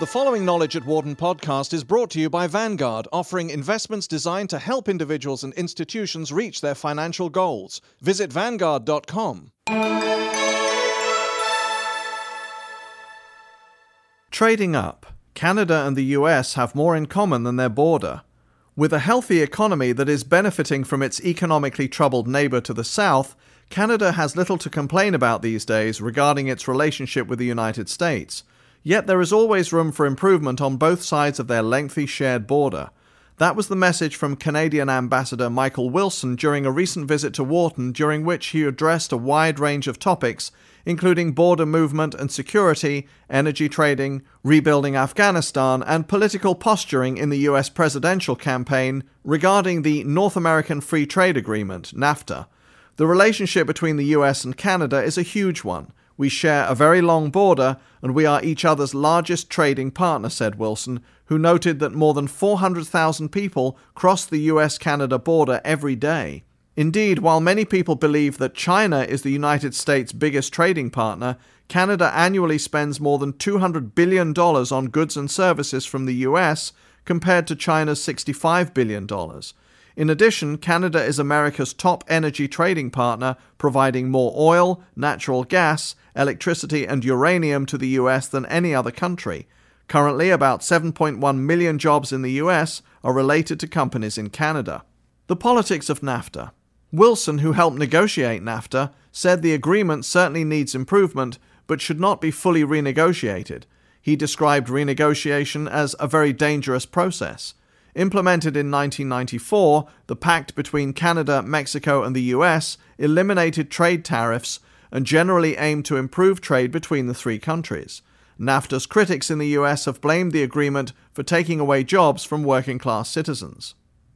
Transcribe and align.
The 0.00 0.06
following 0.06 0.44
Knowledge 0.44 0.74
at 0.74 0.84
Wharton 0.84 1.14
podcast 1.14 1.72
is 1.72 1.84
brought 1.84 2.10
to 2.10 2.20
you 2.20 2.28
by 2.28 2.46
Vanguard, 2.48 3.06
offering 3.12 3.50
investments 3.50 4.08
designed 4.08 4.50
to 4.50 4.58
help 4.58 4.88
individuals 4.88 5.44
and 5.44 5.54
institutions 5.54 6.32
reach 6.32 6.60
their 6.60 6.74
financial 6.74 7.30
goals. 7.30 7.80
Visit 8.00 8.32
Vanguard.com. 8.32 9.52
Trading 14.30 14.76
up. 14.76 15.06
Canada 15.34 15.86
and 15.86 15.96
the 15.96 16.04
US 16.16 16.54
have 16.54 16.74
more 16.74 16.96
in 16.96 17.06
common 17.06 17.44
than 17.44 17.56
their 17.56 17.68
border. 17.68 18.22
With 18.74 18.92
a 18.92 19.00
healthy 19.00 19.40
economy 19.40 19.92
that 19.92 20.08
is 20.08 20.24
benefiting 20.24 20.84
from 20.84 21.02
its 21.02 21.20
economically 21.20 21.88
troubled 21.88 22.26
neighbour 22.28 22.60
to 22.60 22.72
the 22.72 22.84
south, 22.84 23.36
Canada 23.70 24.12
has 24.12 24.36
little 24.36 24.56
to 24.58 24.70
complain 24.70 25.14
about 25.14 25.42
these 25.42 25.64
days 25.64 26.00
regarding 26.00 26.46
its 26.48 26.66
relationship 26.66 27.26
with 27.26 27.38
the 27.38 27.44
United 27.44 27.88
States. 27.88 28.42
Yet 28.82 29.06
there 29.06 29.20
is 29.20 29.32
always 29.32 29.72
room 29.72 29.92
for 29.92 30.06
improvement 30.06 30.60
on 30.60 30.78
both 30.78 31.02
sides 31.02 31.38
of 31.38 31.48
their 31.48 31.62
lengthy 31.62 32.06
shared 32.06 32.46
border. 32.46 32.90
That 33.36 33.54
was 33.54 33.68
the 33.68 33.76
message 33.76 34.16
from 34.16 34.34
Canadian 34.34 34.88
Ambassador 34.88 35.50
Michael 35.50 35.90
Wilson 35.90 36.34
during 36.34 36.66
a 36.66 36.72
recent 36.72 37.06
visit 37.06 37.34
to 37.34 37.44
Wharton, 37.44 37.92
during 37.92 38.24
which 38.24 38.46
he 38.46 38.64
addressed 38.64 39.12
a 39.12 39.16
wide 39.16 39.60
range 39.60 39.86
of 39.86 39.98
topics, 39.98 40.50
including 40.84 41.32
border 41.32 41.66
movement 41.66 42.14
and 42.14 42.32
security, 42.32 43.06
energy 43.30 43.68
trading, 43.68 44.22
rebuilding 44.42 44.96
Afghanistan, 44.96 45.84
and 45.84 46.08
political 46.08 46.54
posturing 46.54 47.16
in 47.16 47.28
the 47.28 47.46
US 47.50 47.68
presidential 47.68 48.34
campaign 48.34 49.04
regarding 49.22 49.82
the 49.82 50.02
North 50.04 50.36
American 50.36 50.80
Free 50.80 51.06
Trade 51.06 51.36
Agreement, 51.36 51.92
NAFTA. 51.94 52.46
The 52.98 53.06
relationship 53.06 53.68
between 53.68 53.94
the 53.96 54.06
US 54.16 54.42
and 54.42 54.56
Canada 54.56 55.00
is 55.00 55.16
a 55.16 55.22
huge 55.22 55.62
one. 55.62 55.92
We 56.16 56.28
share 56.28 56.64
a 56.64 56.74
very 56.74 57.00
long 57.00 57.30
border, 57.30 57.76
and 58.02 58.12
we 58.12 58.26
are 58.26 58.42
each 58.42 58.64
other's 58.64 58.92
largest 58.92 59.48
trading 59.48 59.92
partner, 59.92 60.28
said 60.28 60.58
Wilson, 60.58 60.98
who 61.26 61.38
noted 61.38 61.78
that 61.78 61.94
more 61.94 62.12
than 62.12 62.26
400,000 62.26 63.28
people 63.28 63.78
cross 63.94 64.24
the 64.24 64.40
US 64.50 64.78
Canada 64.78 65.16
border 65.16 65.60
every 65.64 65.94
day. 65.94 66.42
Indeed, 66.74 67.20
while 67.20 67.40
many 67.40 67.64
people 67.64 67.94
believe 67.94 68.38
that 68.38 68.56
China 68.56 69.02
is 69.02 69.22
the 69.22 69.30
United 69.30 69.76
States' 69.76 70.10
biggest 70.10 70.52
trading 70.52 70.90
partner, 70.90 71.36
Canada 71.68 72.10
annually 72.16 72.58
spends 72.58 72.98
more 72.98 73.20
than 73.20 73.32
$200 73.32 73.94
billion 73.94 74.32
on 74.36 74.88
goods 74.88 75.16
and 75.16 75.30
services 75.30 75.86
from 75.86 76.06
the 76.06 76.26
US 76.26 76.72
compared 77.04 77.46
to 77.46 77.54
China's 77.54 78.00
$65 78.00 78.74
billion. 78.74 79.06
In 79.98 80.08
addition, 80.08 80.58
Canada 80.58 81.04
is 81.04 81.18
America's 81.18 81.74
top 81.74 82.04
energy 82.06 82.46
trading 82.46 82.88
partner, 82.88 83.36
providing 83.58 84.12
more 84.12 84.32
oil, 84.36 84.80
natural 84.94 85.42
gas, 85.42 85.96
electricity, 86.14 86.86
and 86.86 87.04
uranium 87.04 87.66
to 87.66 87.76
the 87.76 87.88
US 87.88 88.28
than 88.28 88.46
any 88.46 88.72
other 88.72 88.92
country. 88.92 89.48
Currently, 89.88 90.30
about 90.30 90.60
7.1 90.60 91.38
million 91.38 91.80
jobs 91.80 92.12
in 92.12 92.22
the 92.22 92.30
US 92.44 92.80
are 93.02 93.12
related 93.12 93.58
to 93.58 93.66
companies 93.66 94.16
in 94.16 94.30
Canada. 94.30 94.84
The 95.26 95.34
politics 95.34 95.90
of 95.90 96.00
NAFTA. 96.00 96.52
Wilson, 96.92 97.38
who 97.38 97.50
helped 97.50 97.76
negotiate 97.76 98.40
NAFTA, 98.40 98.92
said 99.10 99.42
the 99.42 99.52
agreement 99.52 100.04
certainly 100.04 100.44
needs 100.44 100.76
improvement, 100.76 101.40
but 101.66 101.80
should 101.80 101.98
not 101.98 102.20
be 102.20 102.30
fully 102.30 102.62
renegotiated. 102.62 103.64
He 104.00 104.14
described 104.14 104.68
renegotiation 104.68 105.68
as 105.68 105.96
a 105.98 106.06
very 106.06 106.32
dangerous 106.32 106.86
process. 106.86 107.54
Implemented 107.94 108.56
in 108.56 108.70
1994, 108.70 109.88
the 110.06 110.16
pact 110.16 110.54
between 110.54 110.92
Canada, 110.92 111.42
Mexico, 111.42 112.04
and 112.04 112.14
the 112.14 112.22
US 112.34 112.78
eliminated 112.98 113.70
trade 113.70 114.04
tariffs 114.04 114.60
and 114.90 115.06
generally 115.06 115.56
aimed 115.56 115.84
to 115.86 115.96
improve 115.96 116.40
trade 116.40 116.70
between 116.70 117.06
the 117.06 117.14
three 117.14 117.38
countries. 117.38 118.02
NAFTA's 118.38 118.86
critics 118.86 119.30
in 119.30 119.38
the 119.38 119.48
US 119.48 119.86
have 119.86 120.00
blamed 120.00 120.32
the 120.32 120.42
agreement 120.42 120.92
for 121.12 121.22
taking 121.22 121.58
away 121.58 121.82
jobs 121.82 122.24
from 122.24 122.44
working 122.44 122.78
class 122.78 123.10
citizens. 123.10 123.74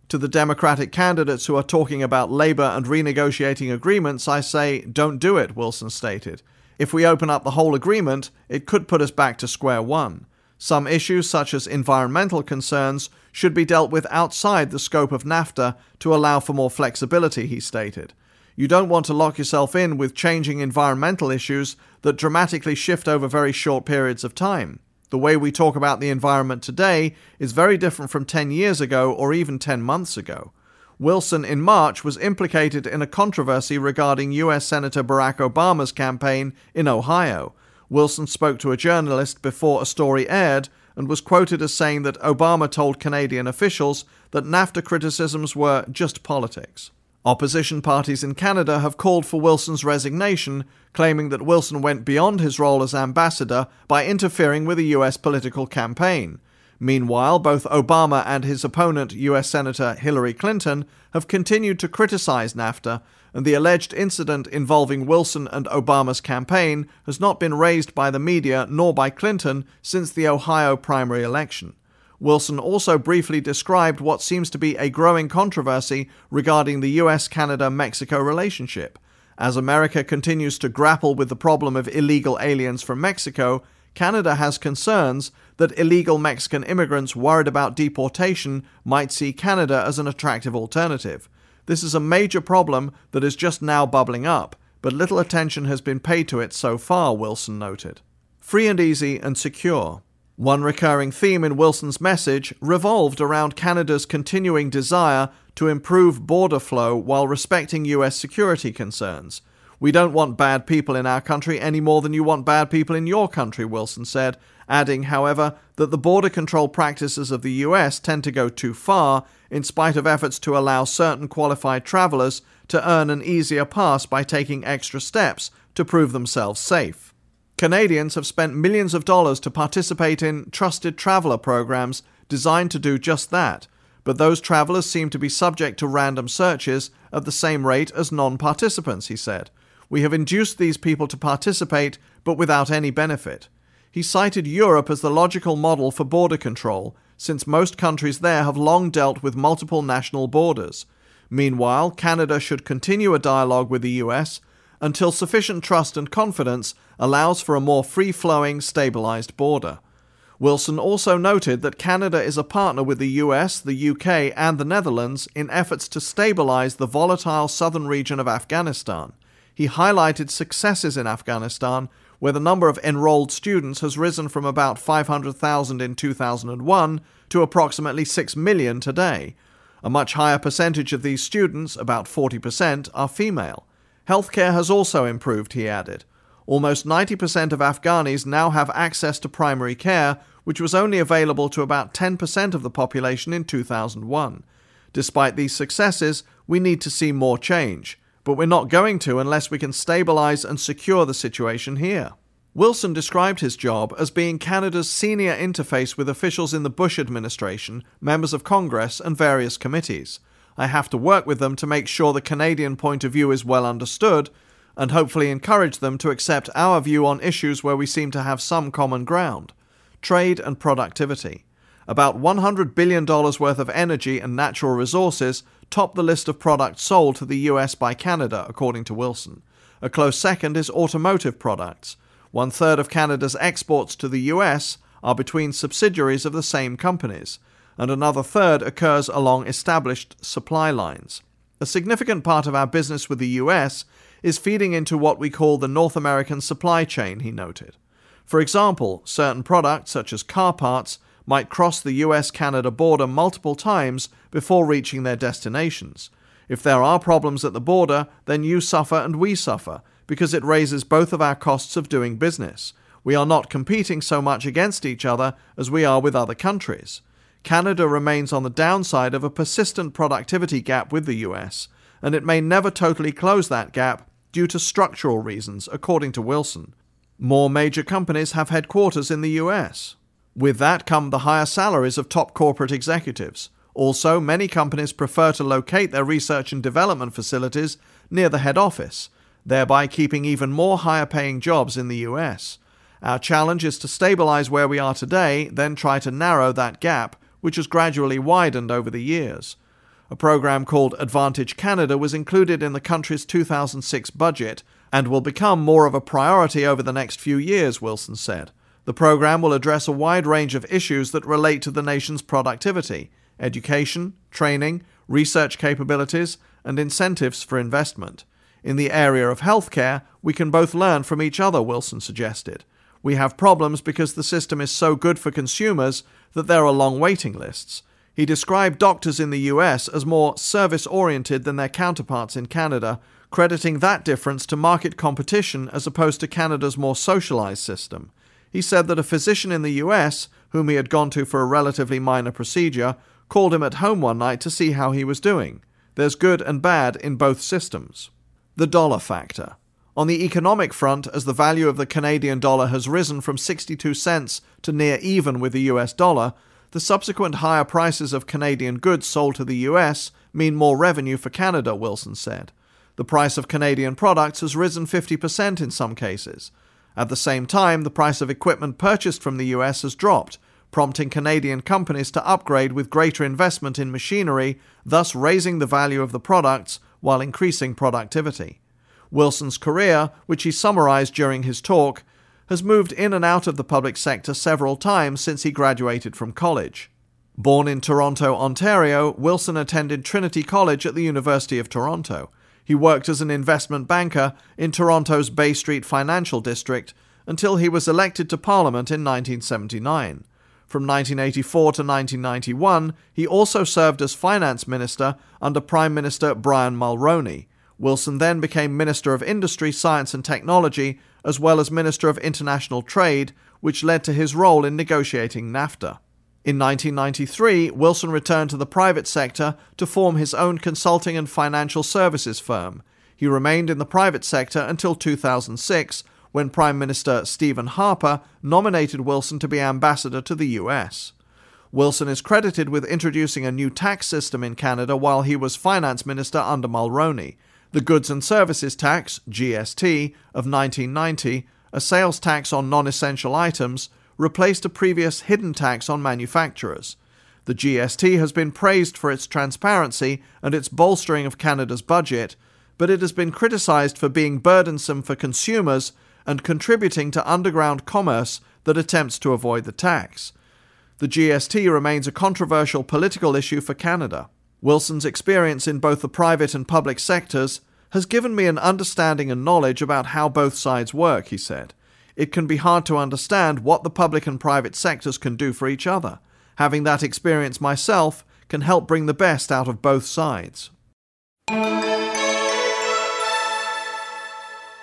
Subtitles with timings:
[0.08, 5.18] To the Democratic candidates who are talking about labor and renegotiating agreements, I say, don't
[5.18, 6.42] do it, Wilson stated.
[6.78, 10.26] If we open up the whole agreement, it could put us back to square one.
[10.64, 15.74] Some issues, such as environmental concerns, should be dealt with outside the scope of NAFTA
[15.98, 18.12] to allow for more flexibility, he stated.
[18.54, 23.26] You don't want to lock yourself in with changing environmental issues that dramatically shift over
[23.26, 24.78] very short periods of time.
[25.10, 29.12] The way we talk about the environment today is very different from 10 years ago
[29.12, 30.52] or even 10 months ago.
[30.96, 36.86] Wilson in March was implicated in a controversy regarding US Senator Barack Obama's campaign in
[36.86, 37.52] Ohio
[37.92, 42.18] Wilson spoke to a journalist before a story aired and was quoted as saying that
[42.20, 46.90] Obama told Canadian officials that NAFTA criticisms were just politics.
[47.26, 50.64] Opposition parties in Canada have called for Wilson's resignation,
[50.94, 55.66] claiming that Wilson went beyond his role as ambassador by interfering with a US political
[55.66, 56.40] campaign.
[56.80, 63.02] Meanwhile, both Obama and his opponent, US Senator Hillary Clinton, have continued to criticize NAFTA
[63.34, 68.18] and the alleged incident involving Wilson and Obama's campaign has not been raised by the
[68.18, 71.74] media nor by Clinton since the Ohio primary election.
[72.20, 77.68] Wilson also briefly described what seems to be a growing controversy regarding the US Canada
[77.68, 78.98] Mexico relationship.
[79.36, 83.62] As America continues to grapple with the problem of illegal aliens from Mexico,
[83.94, 90.06] Canada has concerns that illegal Mexican immigrants worried about deportation might see Canada as an
[90.06, 91.28] attractive alternative.
[91.66, 95.80] This is a major problem that is just now bubbling up, but little attention has
[95.80, 98.00] been paid to it so far, Wilson noted.
[98.40, 100.02] Free and easy and secure.
[100.36, 106.96] One recurring theme in Wilson's message revolved around Canada's continuing desire to improve border flow
[106.96, 109.42] while respecting US security concerns.
[109.78, 112.96] We don't want bad people in our country any more than you want bad people
[112.96, 114.36] in your country, Wilson said,
[114.68, 119.24] adding, however, that the border control practices of the US tend to go too far
[119.52, 124.22] in spite of efforts to allow certain qualified travellers to earn an easier pass by
[124.24, 127.12] taking extra steps to prove themselves safe.
[127.58, 132.98] Canadians have spent millions of dollars to participate in trusted traveller programs designed to do
[132.98, 133.68] just that,
[134.04, 138.10] but those travellers seem to be subject to random searches at the same rate as
[138.10, 139.50] non participants, he said.
[139.90, 143.48] We have induced these people to participate, but without any benefit.
[143.90, 148.56] He cited Europe as the logical model for border control, since most countries there have
[148.56, 150.86] long dealt with multiple national borders.
[151.30, 154.40] Meanwhile, Canada should continue a dialogue with the US
[154.80, 159.78] until sufficient trust and confidence allows for a more free flowing, stabilized border.
[160.40, 164.64] Wilson also noted that Canada is a partner with the US, the UK, and the
[164.64, 169.12] Netherlands in efforts to stabilize the volatile southern region of Afghanistan.
[169.54, 171.88] He highlighted successes in Afghanistan
[172.22, 178.04] where the number of enrolled students has risen from about 500,000 in 2001 to approximately
[178.04, 179.34] 6 million today.
[179.82, 183.66] A much higher percentage of these students, about 40%, are female.
[184.08, 186.04] Healthcare has also improved, he added.
[186.46, 191.62] Almost 90% of Afghanis now have access to primary care, which was only available to
[191.62, 194.44] about 10% of the population in 2001.
[194.92, 199.50] Despite these successes, we need to see more change but we're not going to unless
[199.50, 202.12] we can stabilize and secure the situation here.
[202.54, 207.82] Wilson described his job as being Canada's senior interface with officials in the Bush administration,
[208.00, 210.20] members of Congress, and various committees.
[210.58, 213.44] I have to work with them to make sure the Canadian point of view is
[213.44, 214.28] well understood
[214.76, 218.40] and hopefully encourage them to accept our view on issues where we seem to have
[218.40, 219.52] some common ground
[220.02, 221.44] trade and productivity.
[221.88, 227.16] About $100 billion worth of energy and natural resources top the list of products sold
[227.16, 229.42] to the US by Canada, according to Wilson.
[229.80, 231.96] A close second is automotive products.
[232.30, 237.40] One third of Canada's exports to the US are between subsidiaries of the same companies,
[237.76, 241.22] and another third occurs along established supply lines.
[241.60, 243.84] A significant part of our business with the US
[244.22, 247.76] is feeding into what we call the North American supply chain, he noted.
[248.24, 253.54] For example, certain products, such as car parts, might cross the US Canada border multiple
[253.54, 256.10] times before reaching their destinations.
[256.48, 260.44] If there are problems at the border, then you suffer and we suffer, because it
[260.44, 262.72] raises both of our costs of doing business.
[263.04, 267.00] We are not competing so much against each other as we are with other countries.
[267.42, 271.68] Canada remains on the downside of a persistent productivity gap with the US,
[272.00, 276.74] and it may never totally close that gap due to structural reasons, according to Wilson.
[277.18, 279.96] More major companies have headquarters in the US.
[280.34, 283.50] With that come the higher salaries of top corporate executives.
[283.74, 287.78] Also, many companies prefer to locate their research and development facilities
[288.10, 289.08] near the head office,
[289.44, 292.58] thereby keeping even more higher paying jobs in the US.
[293.02, 297.16] Our challenge is to stabilize where we are today, then try to narrow that gap,
[297.40, 299.56] which has gradually widened over the years.
[300.10, 305.60] A program called Advantage Canada was included in the country's 2006 budget and will become
[305.60, 308.52] more of a priority over the next few years, Wilson said.
[308.84, 313.10] The program will address a wide range of issues that relate to the nation's productivity,
[313.38, 318.24] education, training, research capabilities, and incentives for investment.
[318.64, 322.64] In the area of healthcare, we can both learn from each other, Wilson suggested.
[323.02, 327.00] We have problems because the system is so good for consumers that there are long
[327.00, 327.82] waiting lists.
[328.14, 333.00] He described doctors in the US as more service oriented than their counterparts in Canada,
[333.30, 338.12] crediting that difference to market competition as opposed to Canada's more socialized system.
[338.52, 341.46] He said that a physician in the US, whom he had gone to for a
[341.46, 342.96] relatively minor procedure,
[343.30, 345.62] called him at home one night to see how he was doing.
[345.94, 348.10] There's good and bad in both systems.
[348.56, 349.56] The dollar factor.
[349.96, 353.94] On the economic front, as the value of the Canadian dollar has risen from 62
[353.94, 356.34] cents to near even with the US dollar,
[356.72, 361.30] the subsequent higher prices of Canadian goods sold to the US mean more revenue for
[361.30, 362.52] Canada, Wilson said.
[362.96, 366.52] The price of Canadian products has risen 50% in some cases.
[366.96, 370.38] At the same time, the price of equipment purchased from the US has dropped,
[370.70, 376.12] prompting Canadian companies to upgrade with greater investment in machinery, thus raising the value of
[376.12, 378.60] the products while increasing productivity.
[379.10, 382.02] Wilson's career, which he summarized during his talk,
[382.46, 386.32] has moved in and out of the public sector several times since he graduated from
[386.32, 386.90] college.
[387.36, 392.30] Born in Toronto, Ontario, Wilson attended Trinity College at the University of Toronto.
[392.64, 396.94] He worked as an investment banker in Toronto's Bay Street Financial District
[397.26, 400.24] until he was elected to Parliament in 1979.
[400.66, 407.46] From 1984 to 1991, he also served as finance minister under Prime Minister Brian Mulroney.
[407.78, 412.80] Wilson then became Minister of Industry, Science and Technology, as well as Minister of International
[412.80, 415.98] Trade, which led to his role in negotiating NAFTA.
[416.44, 421.84] In 1993, Wilson returned to the private sector to form his own consulting and financial
[421.84, 422.82] services firm.
[423.16, 429.38] He remained in the private sector until 2006, when Prime Minister Stephen Harper nominated Wilson
[429.38, 431.12] to be ambassador to the US.
[431.70, 436.04] Wilson is credited with introducing a new tax system in Canada while he was finance
[436.04, 437.36] minister under Mulroney.
[437.70, 443.88] The Goods and Services Tax, GST, of 1990, a sales tax on non essential items,
[444.22, 446.96] replaced a previous hidden tax on manufacturers.
[447.44, 452.36] The GST has been praised for its transparency and its bolstering of Canada's budget,
[452.78, 455.92] but it has been criticized for being burdensome for consumers
[456.24, 460.32] and contributing to underground commerce that attempts to avoid the tax.
[460.98, 464.28] The GST remains a controversial political issue for Canada.
[464.60, 467.60] Wilson's experience in both the private and public sectors
[467.90, 471.74] has given me an understanding and knowledge about how both sides work, he said.
[472.16, 475.68] It can be hard to understand what the public and private sectors can do for
[475.68, 476.20] each other.
[476.56, 480.70] Having that experience myself can help bring the best out of both sides.